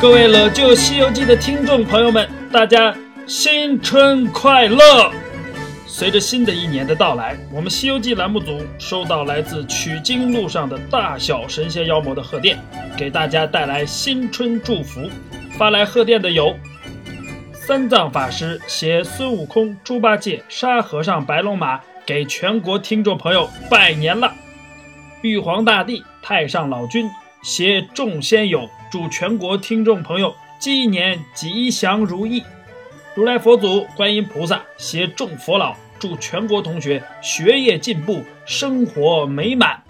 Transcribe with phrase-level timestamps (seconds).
[0.00, 5.12] 各位乐就《西游记》的听众朋友们，大家新春快乐！
[5.86, 12.58] 随着新的一年的到来，我们《西游记》栏目组收到来自取经路上的大小神仙妖魔的贺电，
[12.96, 15.02] 给大家带来新春祝福。
[15.58, 16.56] 发来贺电的有：
[17.52, 24.32] 三藏法师携孙悟空、猪八戒、沙和尚、白龙马给全国听众朋友拜年了；
[25.20, 27.06] 玉皇大帝、太上老君
[27.42, 32.42] 携众仙友祝全国听众朋友鸡年吉祥如意；
[33.14, 35.74] 如来佛祖、观音菩萨携众佛老。
[35.98, 39.82] 祝全国同学学业进步，生活美满。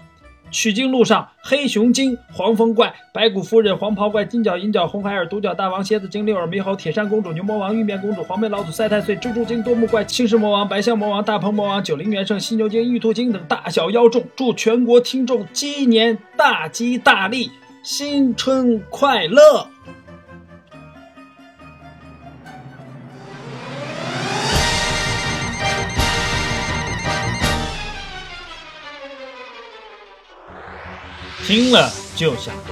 [0.51, 14.23] 取经路上，黑熊精、黄风怪、白骨夫人、黄袍怪、金角银角、红孩儿、独角大王、蝎子精、六耳猕猴、铁扇公主、牛魔王、玉面公主、黄眉老祖、赛太岁、蜘蛛精、多目怪、青狮魔王、白象魔王、大鹏魔王、九灵元圣、犀牛精、玉兔精等大小妖众。
[14.35, 17.49] 祝全国听众鸡年大吉大利，
[17.81, 19.65] 新春快乐！
[31.51, 32.71] 听了就想读，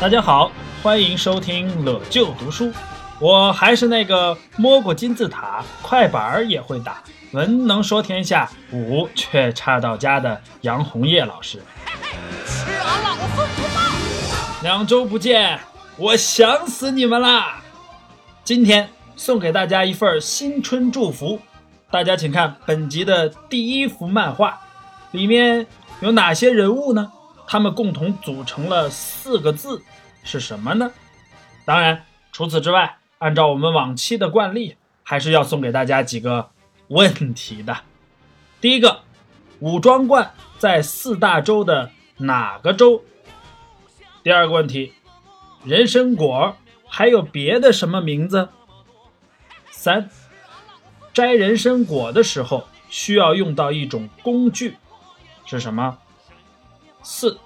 [0.00, 0.52] 大家好，
[0.84, 2.72] 欢迎收听乐就读书。
[3.18, 11.60] 我还是那个摸过金字塔，快板儿也会打，文能说天下，武却差到家的杨红叶老师。
[12.46, 14.62] 吃俺老孙不放！
[14.62, 15.58] 两周不见，
[15.96, 17.64] 我想死你们啦！
[18.44, 21.40] 今天送给大家一份新春祝福，
[21.90, 24.60] 大家请看本集的第一幅漫画，
[25.10, 25.66] 里面
[25.98, 27.10] 有哪些人物呢？
[27.46, 29.82] 他们共同组成了四个字，
[30.22, 30.90] 是什么呢？
[31.64, 36.50] 当然，除此之外，按照我们往期的惯例，还是要送给大家几个
[36.88, 37.76] 问题的。
[38.60, 39.00] 第一个，
[39.60, 43.02] 武装观在四大洲的哪个州？
[44.22, 44.94] 第二个问题，
[45.64, 48.48] 人参果还有别的什么名字？
[49.70, 50.08] 三，
[51.12, 54.76] 摘人参果的时候需要用到一种工具，
[55.44, 55.98] 是什么？
[57.04, 57.38] 四，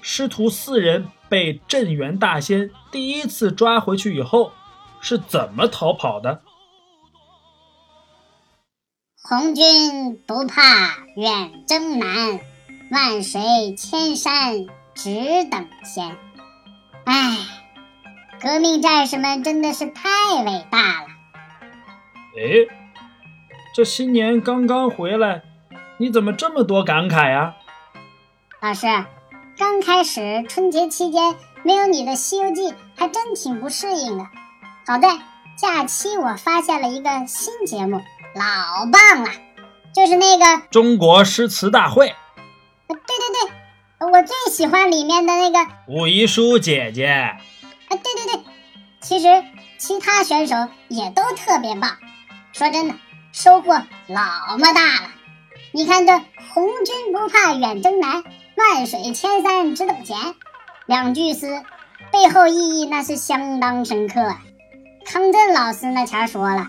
[0.00, 4.52] 师徒四人被镇元大仙第一次抓回去以后，
[5.00, 6.40] 是怎么逃跑的？
[9.22, 12.40] 红军不怕远征难，
[12.90, 16.16] 万水千山只等闲。
[17.04, 17.38] 唉，
[18.40, 20.08] 革命战士们真的是太
[20.44, 21.08] 伟大了。
[22.38, 22.66] 哎，
[23.74, 25.42] 这新年刚刚回来，
[25.98, 27.56] 你怎么这么多感慨呀？
[28.62, 28.86] 老师，
[29.56, 34.26] 刚开始春节期间没有你的《西游记》，还真挺不适应的。
[34.86, 35.18] 好在
[35.56, 38.02] 假期我发现了一个新节目，
[38.34, 39.30] 老棒了，
[39.94, 42.08] 就是那个《中国诗词大会》。
[42.86, 42.98] 对对
[43.32, 47.06] 对，我最喜欢里面的那个武一书姐姐。
[47.06, 47.38] 啊，
[47.88, 48.42] 对对对，
[49.00, 49.42] 其实
[49.78, 51.96] 其他选手也都特别棒。
[52.52, 52.94] 说真的，
[53.32, 53.72] 收获
[54.06, 55.10] 老么大了。
[55.72, 56.12] 你看这
[56.52, 58.22] “红军不怕远征难”。
[58.60, 60.16] 万水千山只等闲，
[60.86, 61.62] 两句诗
[62.12, 64.42] 背后意义那是相当深刻啊。
[65.06, 66.68] 康震老师那前说了，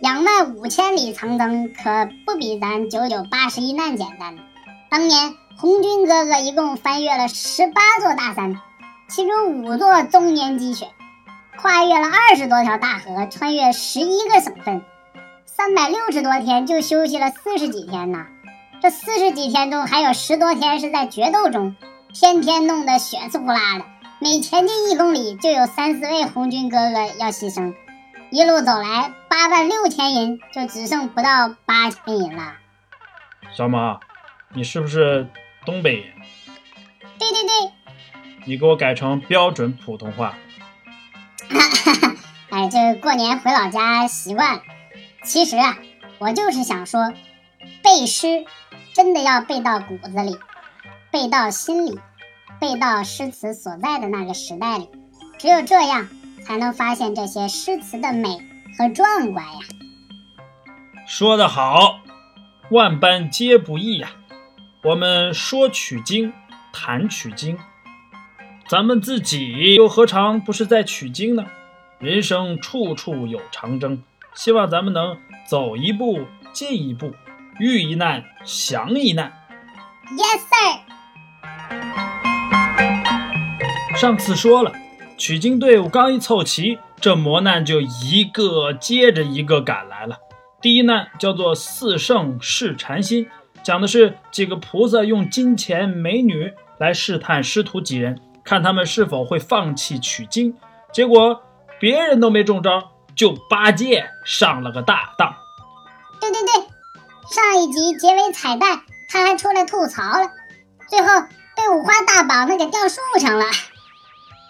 [0.00, 4.36] 两万五千里长征可不比咱九九八十一难简单。
[4.90, 8.58] 当年红军哥哥一共翻越了十八座大山，
[9.08, 10.88] 其中五座终年积雪，
[11.60, 14.82] 跨越了二十多条大河，穿越十一个省份，
[15.44, 18.26] 三百六十多天就休息了四十几天呐。
[18.82, 21.74] 这四十几天中，还有十多天是在决斗中，
[22.12, 23.84] 天天弄得血丝呼啦的。
[24.18, 27.74] 每前进一公里，就有三四位红军哥哥要牺牲。
[28.30, 32.54] 一路走来，八万六千人就只剩不到八千人了。
[33.52, 33.98] 小马，
[34.54, 35.28] 你是不是
[35.64, 36.14] 东北人？
[37.18, 37.72] 对对对。
[38.44, 40.36] 你给我改成标准普通话。
[41.48, 42.16] 哈哈，
[42.50, 44.62] 哎，这过年回老家习惯了。
[45.24, 45.76] 其实啊，
[46.18, 47.12] 我就是想说，
[47.82, 48.44] 背诗。
[48.94, 50.36] 真的要背到骨子里，
[51.10, 51.98] 背到心里，
[52.60, 54.88] 背到诗词所在的那个时代里，
[55.38, 56.08] 只有这样，
[56.44, 58.28] 才能发现这些诗词的美
[58.78, 59.60] 和壮观呀。
[61.06, 62.00] 说得好，
[62.70, 64.10] 万般皆不易呀。
[64.82, 66.32] 我们说取经，
[66.72, 67.58] 谈取经，
[68.68, 71.44] 咱们自己又何尝不是在取经呢？
[71.98, 74.02] 人生处处有长征，
[74.34, 77.12] 希望咱们能走一步进一步。
[77.58, 79.32] 遇一难，降一难。
[80.10, 80.80] Yes, sir。
[83.96, 84.72] 上次说了，
[85.16, 90.18] 取经队伍刚一凑齐，这磨难就一个接着一个赶来了。
[90.60, 93.28] 第一难叫做四圣试禅心，
[93.62, 100.54] 讲的是几个菩萨用金钱、美女来试探师徒几人，看他们是否会放弃取经。
[100.92, 101.42] 结果
[101.80, 105.34] 别人都没中招，就八戒上了个大当。
[106.20, 106.52] 对对对，
[107.28, 110.30] 上一集结尾彩蛋，他还出来吐槽了，
[110.88, 111.06] 最后
[111.56, 113.44] 被五花大绑的给吊树上了。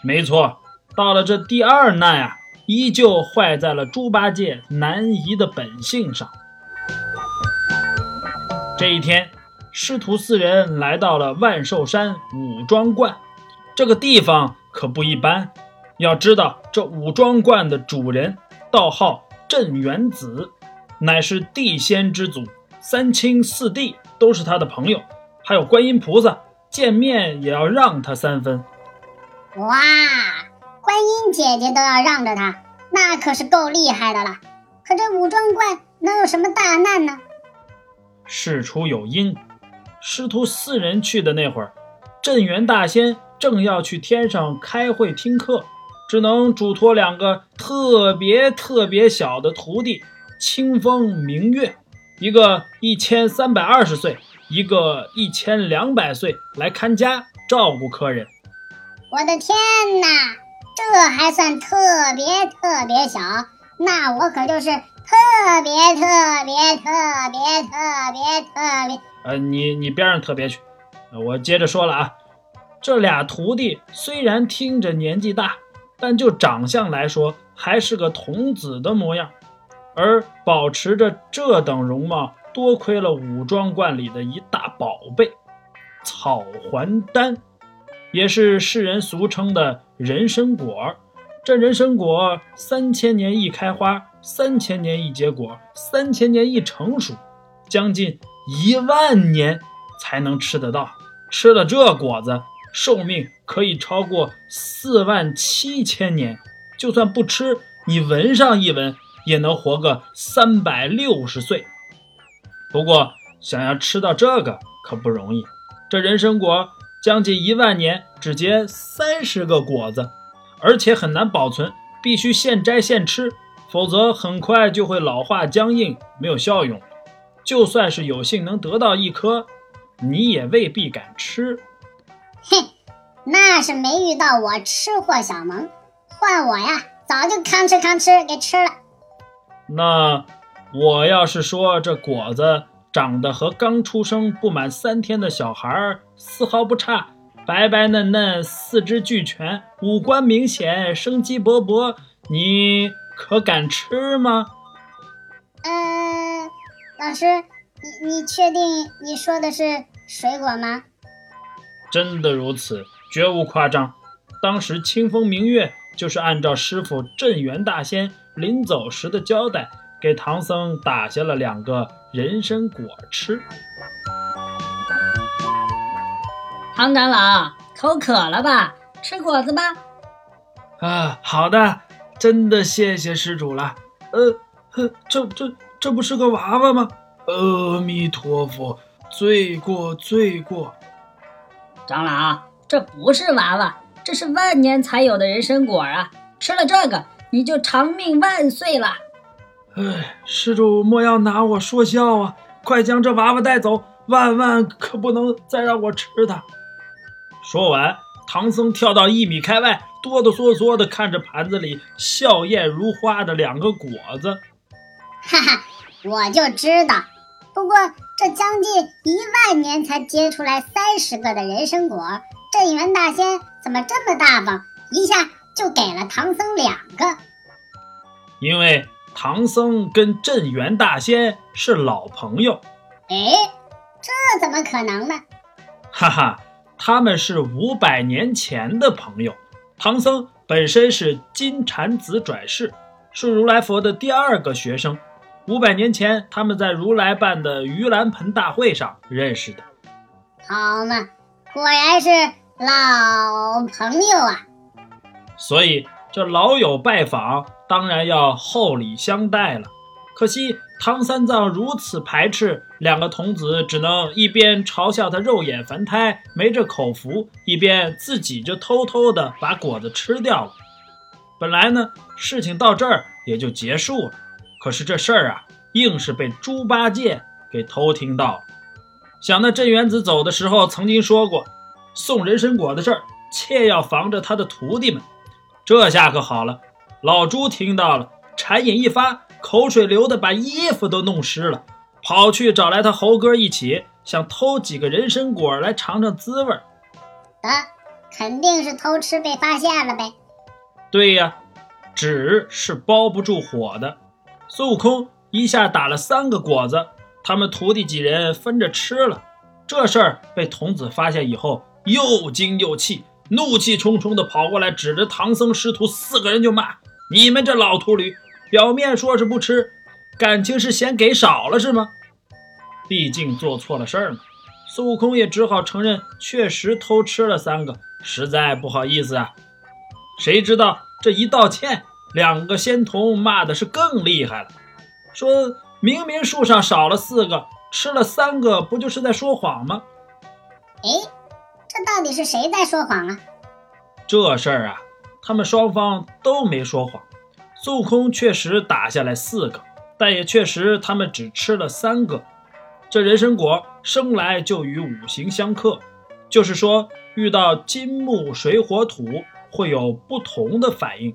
[0.03, 0.59] 没错，
[0.95, 2.37] 到了这第二难啊，
[2.67, 6.29] 依旧坏在了猪八戒难移的本性上。
[8.79, 9.31] 这一天，
[9.73, 13.17] 师徒四人来到了万寿山武庄观，
[13.75, 15.51] 这个地方可不一般。
[15.99, 18.37] 要知道，这武庄观的主人
[18.71, 20.51] 道号镇元子，
[20.99, 22.45] 乃是地仙之祖，
[22.89, 25.03] 三清四帝都是他的朋友，
[25.45, 26.39] 还有观音菩萨，
[26.71, 28.63] 见面也要让他三分。
[29.57, 29.77] 哇，
[30.81, 32.63] 观音姐姐都要让着他，
[32.93, 34.37] 那可是够厉害的了。
[34.87, 37.19] 可这武庄观能有什么大难呢？
[38.25, 39.37] 事出有因，
[40.01, 41.73] 师徒四人去的那会儿，
[42.23, 45.65] 镇元大仙正要去天上开会听课，
[46.09, 50.05] 只能嘱托两个特别特别小的徒弟
[50.39, 51.75] 清风明月，
[52.19, 54.17] 一个一千三百二十岁，
[54.49, 58.27] 一个一千两百岁来看家照顾客人。
[59.11, 59.57] 我的天
[60.01, 60.09] 哪，
[60.75, 61.77] 这还算特
[62.17, 63.21] 别特别小？
[63.79, 66.01] 那我可就是特别特
[66.47, 66.91] 别特
[67.31, 67.69] 别特
[68.13, 69.01] 别特别……
[69.25, 70.59] 呃，你你边上特别去。
[71.13, 72.15] 我接着说了啊，
[72.81, 75.57] 这俩徒弟虽然听着年纪大，
[75.99, 79.31] 但就长相来说还是个童子的模样，
[79.97, 85.33] 而保持着这等容貌，多亏了武庄观里的一大宝贝——
[86.05, 87.37] 草还丹。
[88.13, 90.95] 也是世人俗称的人参果。
[91.45, 97.15] 这人参果三千年一开花，三千年一结果，三千年一成熟，
[97.69, 99.61] 将近一万年
[100.01, 100.91] 才能吃得到。
[101.31, 106.39] 吃了这果子，寿命可以超过四万七千年。
[106.79, 108.95] 就算不吃，你闻上一闻，
[109.27, 111.67] 也能活个三百六十岁。
[112.71, 115.45] 不过，想要吃到这个可不容易。
[115.91, 116.71] 这人参果。
[117.03, 120.11] 将近一万年只结三十个果子，
[120.59, 123.33] 而且很难保存，必须现摘现吃，
[123.71, 126.81] 否则很快就会老化僵硬，没有效用。
[127.45, 129.47] 就算是有幸能得到一颗，
[130.01, 131.61] 你也未必敢吃。
[132.43, 132.71] 哼，
[133.25, 135.69] 那是没遇到我吃货小萌，
[136.09, 138.69] 换我呀，早就吭哧吭哧给吃了。
[139.69, 140.25] 那
[140.73, 142.65] 我要是说这果子。
[142.93, 147.09] 长得和刚出生不满三天的小孩丝毫不差，
[147.45, 151.95] 白白嫩嫩，四肢俱全，五官明显，生机勃勃。
[152.31, 154.47] 你可敢吃吗？
[155.63, 156.49] 嗯，
[156.99, 157.27] 老师，
[158.01, 158.63] 你你确定
[159.05, 160.85] 你说的是水果吗？
[161.93, 163.93] 真的如此，绝无夸张。
[164.41, 169.69] 当时清风明月就是按照师傅镇元大仙临走时的交代。
[169.99, 173.41] 给唐僧打下了两个人参果吃。
[176.77, 178.75] 唐长老口渴了吧？
[179.03, 179.63] 吃果子吧。
[180.81, 181.81] 啊，好的，
[182.19, 183.75] 真的谢谢施主了。
[184.13, 185.51] 呃，这这
[185.81, 186.89] 这不是个娃娃吗？
[187.27, 188.79] 阿弥陀佛，
[189.11, 190.75] 罪过罪过。
[191.87, 193.75] 长老，这不是娃娃，
[194.05, 196.11] 这是万年才有的人参果啊！
[196.39, 198.97] 吃了这个，你就长命万岁了。
[199.75, 202.37] 哎，施主莫要拿我说笑啊！
[202.65, 206.43] 快将这娃娃带走，万万可不能再让我吃它。
[207.45, 213.91] 说完，唐僧跳到一米开外，哆哆嗦嗦地看着盘子里笑靥如花的两个果
[214.21, 214.41] 子。
[215.23, 215.63] 哈哈，
[216.05, 217.05] 我就知道。
[217.55, 217.77] 不过
[218.19, 219.19] 这将近一
[219.49, 222.21] 万年才结出来三十个的人参果，
[222.53, 227.05] 镇元大仙怎么这么大方，一下就给了唐僧两个？
[228.41, 228.87] 因为。
[229.19, 232.61] 唐僧跟镇元大仙是老朋友，
[233.09, 233.17] 哎，
[234.03, 235.15] 这怎么可能呢？
[235.91, 236.39] 哈哈，
[236.77, 239.35] 他们是五百年前的朋友。
[239.79, 242.75] 唐僧本身是金蝉子转世，
[243.11, 244.99] 是如来佛的第二个学生。
[245.49, 249.63] 五百年前，他们在如来办的盂兰盆大会上认识的。
[250.47, 251.09] 好嘛，
[251.55, 252.11] 果然是
[252.59, 254.46] 老朋友啊！
[255.37, 257.47] 所以这老友拜访。
[257.69, 259.65] 当然要厚礼相待了，
[260.15, 270.53] 可惜唐三藏如此排斥，两个童子只能一边嘲笑他肉眼凡胎没这口福，一边自己就偷偷的把果子吃掉了。
[271.41, 274.13] 本来呢，事情到这儿也就结束了，
[274.61, 278.41] 可是这事儿啊，硬是被猪八戒给偷听到了。
[279.21, 281.45] 想那镇元子走的时候曾经说过，
[281.95, 283.03] 送人参果的事儿，
[283.33, 285.03] 切要防着他的徒弟们。
[285.67, 286.61] 这下可好了。
[287.03, 291.65] 老朱听到了，馋瘾一发，口水流的把衣服都弄湿了，
[292.05, 296.55] 跑去找来他猴哥一起，想偷几个人参果来尝尝滋味。
[297.43, 297.51] 得，
[298.17, 300.13] 肯定是偷吃被发现了呗。
[300.93, 301.37] 对呀，
[301.97, 303.97] 纸是包不住火的。
[304.47, 306.87] 孙悟空一下打了三个果子，
[307.25, 309.25] 他们徒弟几人分着吃了。
[309.67, 316.77] 这事儿被童子发现以后，又惊又气，怒气冲冲地跑过来，指着唐僧师徒四个人就骂
[317.11, 318.17] ：“你们这老秃驴，
[318.51, 319.73] 表面说是不吃，
[320.19, 321.91] 感情是嫌给少了是吗？
[322.89, 324.21] 毕竟做错了事儿嘛。”
[324.69, 329.33] 孙悟空也只好承认，确实偷吃了三个，实在不好意思啊。
[330.21, 331.83] 谁知道这一道歉，
[332.15, 334.49] 两个仙童骂的是更厉害了，
[335.13, 337.47] 说明明树上少了四个。
[337.73, 339.83] 吃了三个，不就是在说谎吗？
[340.83, 341.11] 哎，
[341.77, 343.19] 这到底是谁在说谎啊？
[344.07, 344.81] 这事儿啊，
[345.23, 347.03] 他们双方都没说谎。
[347.55, 349.61] 孙悟空确实打下来四个，
[349.99, 352.23] 但也确实他们只吃了三个。
[352.89, 355.79] 这人参果生来就与五行相克，
[356.31, 359.05] 就是说遇到金木水火土
[359.51, 361.15] 会有不同的反应。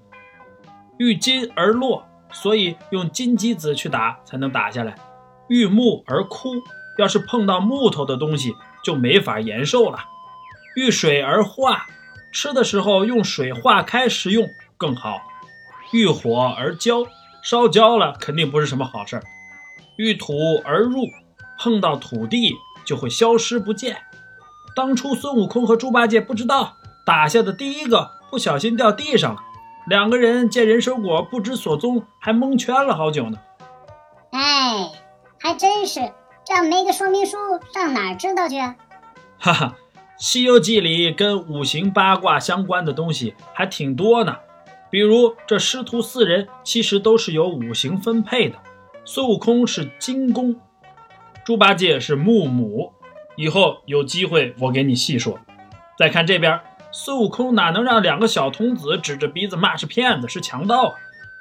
[0.98, 4.94] 遇金而落，所以用金鸡子去打才能打下来。
[5.48, 6.54] 遇木而枯，
[7.00, 8.54] 要是碰到木头的东西
[8.84, 9.98] 就没法延寿了。
[10.76, 11.88] 遇水而化，
[12.32, 15.22] 吃的时候用水化开食用更好。
[15.92, 17.04] 遇火而焦，
[17.44, 19.24] 烧焦了肯定不是什么好事儿。
[19.98, 21.06] 遇土而入，
[21.60, 22.54] 碰到土地
[22.86, 23.98] 就会消失不见。
[24.76, 29.42] 当初孙悟空和猪八戒不知道，打下的第一个不小心掉地上了，
[29.88, 33.38] 两个人见人参果不知所踪，还蒙圈了好久呢。
[34.32, 34.92] 哎。
[35.44, 36.00] 还真是，
[36.46, 37.36] 这样没个说明书，
[37.74, 38.76] 上哪儿知道去啊？
[39.40, 39.76] 哈哈，
[40.22, 44.36] 《西游记》里跟五行八卦相关的东西还挺多呢。
[44.92, 48.56] 比如这师徒四人其实都是由五行分配的，
[49.04, 50.56] 孙悟空是金宫，
[51.44, 52.94] 猪八戒是木母。
[53.36, 55.40] 以后有机会我给你细说。
[55.98, 56.60] 再看这边，
[56.92, 60.94] 孙悟空哪能让两个小童子指着鼻子骂是骗子是强盗啊？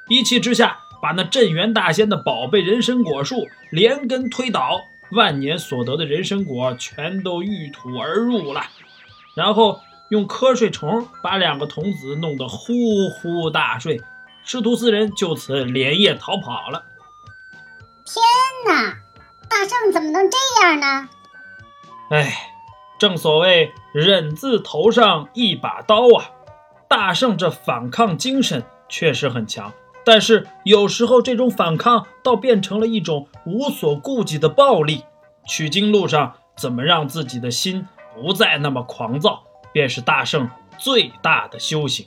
[0.07, 0.79] 一气之下。
[1.03, 4.81] 把那镇元大仙的宝贝人参果树连根推倒，
[5.11, 8.63] 万年所得的人参果全都遇土而入了，
[9.35, 14.01] 然后用瞌睡虫把两个童子弄得呼呼大睡，
[14.43, 16.85] 师徒四人就此连夜逃跑了。
[18.05, 18.23] 天
[18.65, 18.97] 哪，
[19.49, 21.09] 大圣怎么能这样呢？
[22.09, 22.33] 哎，
[22.97, 26.31] 正所谓忍字头上一把刀啊，
[26.87, 29.71] 大圣这反抗精神确实很强。
[30.03, 35.03] 但是有时候，这种反抗倒变成了一种无所顾忌的暴力。
[35.47, 42.05] 取经路上，怎么让自己的心不再那么狂躁，便是大圣最大的修行。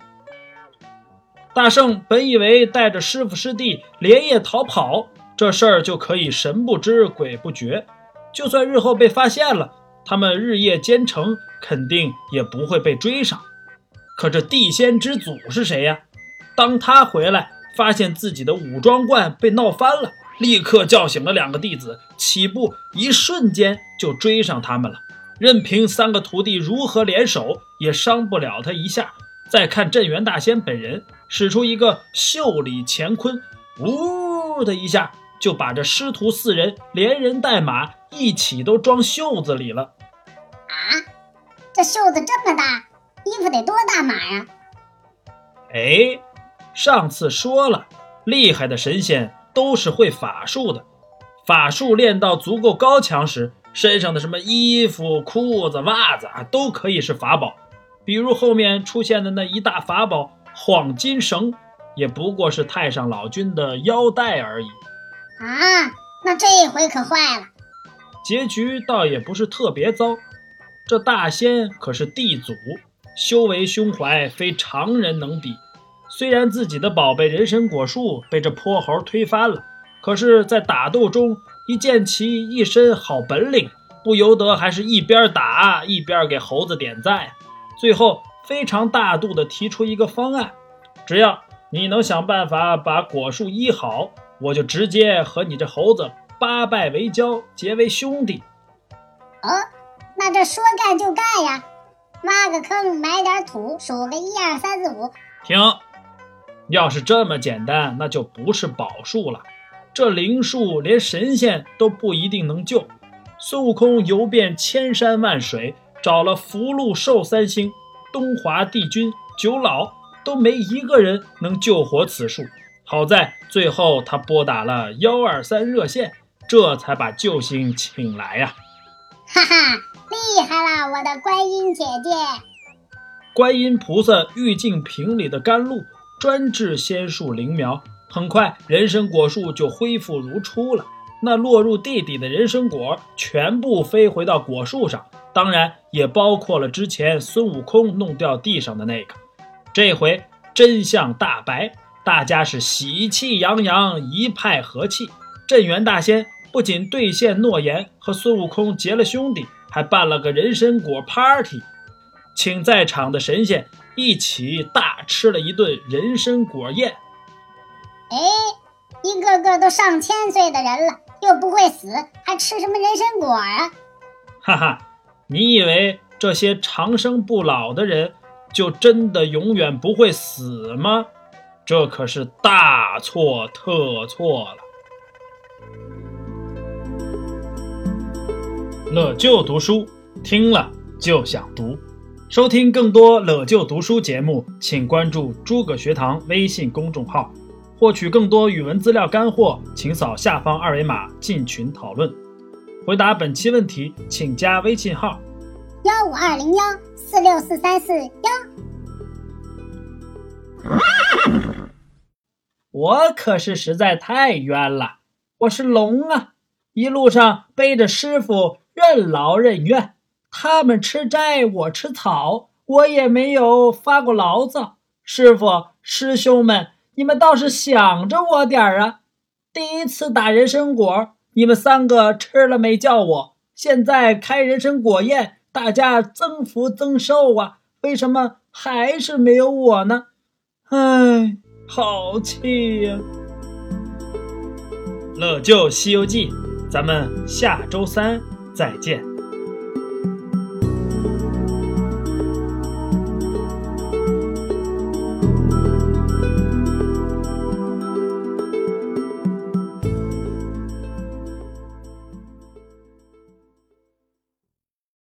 [1.53, 7.87] 大圣本以为带着师傅师弟连夜逃跑，这事儿就可以神不知鬼不觉，
[8.33, 9.73] 就算日后被发现了，
[10.05, 13.41] 他们日夜兼程，肯定也不会被追上。
[14.17, 16.01] 可这地仙之祖是谁呀？
[16.57, 17.51] 当他回来。
[17.77, 25.01] 发现自己的武装观被闹翻了，立刻叫醒了两个弟子，起步一瞬间就追上他们了。
[25.39, 29.13] 任凭三个徒弟如何联手，也伤不了他一下。
[29.51, 33.43] 再看镇元大仙本人，使出一个袖里乾坤，
[33.79, 39.93] 呜的一下就把这师徒四人连人带马一起都装袖子里了。
[40.69, 41.03] 啊，
[41.73, 42.87] 这袖子这么大，
[43.25, 44.47] 衣服得多大码呀？
[45.73, 46.21] 哎。
[46.75, 47.87] 上次说了，
[48.25, 50.85] 厉害的神仙都是会法术的。
[51.47, 57.55] 法术练到足够高强时，身上的什么衣服、裤子、袜子啊，都可以是法宝。
[58.05, 61.55] 比如后面出现的那一大法宝晃金绳，
[61.95, 64.67] 也不过是太上老君的腰带而已。
[65.41, 65.93] 啊，
[66.25, 67.47] 那这一回可坏了。
[68.25, 70.17] 结局倒也不是特别糟。
[70.87, 72.55] 这大仙可是地祖，
[73.17, 75.57] 修为胸怀非常人能比。
[76.17, 79.65] 虽然自己的宝贝人参果树被这泼猴推翻了，
[80.01, 83.69] 可是，在打斗中一见其一身好本领，
[84.05, 87.33] 不由得还是一边打一边给猴子点赞。
[87.81, 90.53] 最后非常大度地提出一个方案：
[91.05, 98.41] 只要你能想办法把果树医好，我就直接和你这猴子八拜为交，结为兄弟。
[99.43, 99.51] 哦，
[100.17, 101.65] 那这说干就干呀！
[102.23, 105.11] 挖个坑，埋点土，数个一二三四五，
[105.45, 105.59] 停。
[106.69, 109.41] 要是这么简单，那就不是宝树了。
[109.93, 112.89] 这灵树连神仙都不一定能救。
[113.39, 117.71] 孙悟空游遍千山万水，找了福禄寿三星、
[118.13, 119.93] 东华帝君、九老，
[120.25, 122.43] 都没一个人能救活此树。
[122.85, 126.13] 好在最后他拨打了幺二三热线，
[126.49, 128.55] 这才把救星请来呀。
[129.27, 129.55] 哈哈，
[130.11, 132.11] 厉害了，我的观音姐姐！
[133.33, 135.85] 观音菩萨玉净瓶里的甘露，
[136.25, 137.85] 专治仙树灵苗。
[138.09, 140.87] 很快，人参果树就恢复如初了。
[141.21, 145.05] 那落入地底的人参果全部飞回到果树上，
[145.35, 149.15] 当然也包括了之前孙悟空弄掉地上的那个。
[149.75, 151.75] 这回真相大白，
[152.07, 155.11] 大家是喜气洋洋，一派和气。
[155.47, 161.61] 镇元大仙不仅兑现诺言，和孙悟空结了兄弟，还办了个人参果 party，
[162.35, 166.97] 请在场的神仙一起大吃了一顿人参果宴。
[168.11, 168.19] 哎，
[169.03, 171.01] 一个个都上千岁的人了。
[171.23, 171.89] 又不会死，
[172.27, 173.71] 还吃什么人参果啊？
[174.43, 174.79] 哈哈，
[175.27, 178.13] 你以为这些长生不老的人
[178.53, 181.07] 就真的永远不会死吗？
[181.65, 184.57] 这可是大错特错了。
[188.93, 189.89] 乐就读书，
[190.23, 191.79] 听了就想读。
[192.35, 197.33] 收听更多乐就读书节目，请关注诸葛学堂微信公众号。
[197.79, 202.13] 获取更多语文资料干货，请扫下方二维码进群讨论。
[202.85, 205.21] 回答本期问题，请加微信号：
[205.85, 206.65] 幺五二零幺
[206.97, 208.11] 四六四三四幺。
[212.73, 214.97] 我可是实在太冤了，
[215.39, 216.33] 我是龙啊，
[216.73, 219.94] 一路上背着师傅任劳任怨，
[220.37, 224.79] 他们吃斋，我吃草，我也没有发过牢骚。
[225.05, 226.69] 师傅师兄们。
[226.97, 229.01] 你们倒是想着我点儿啊！
[229.53, 233.37] 第一次打人参果，你们三个吃了没叫我？
[233.55, 237.59] 现在开人参果宴，大家增福增寿啊！
[237.83, 240.07] 为什么还是没有我呢？
[240.71, 241.37] 唉，
[241.67, 242.97] 好气呀！
[245.17, 246.31] 乐就《西游记》，
[246.69, 248.21] 咱们下周三
[248.55, 249.14] 再见。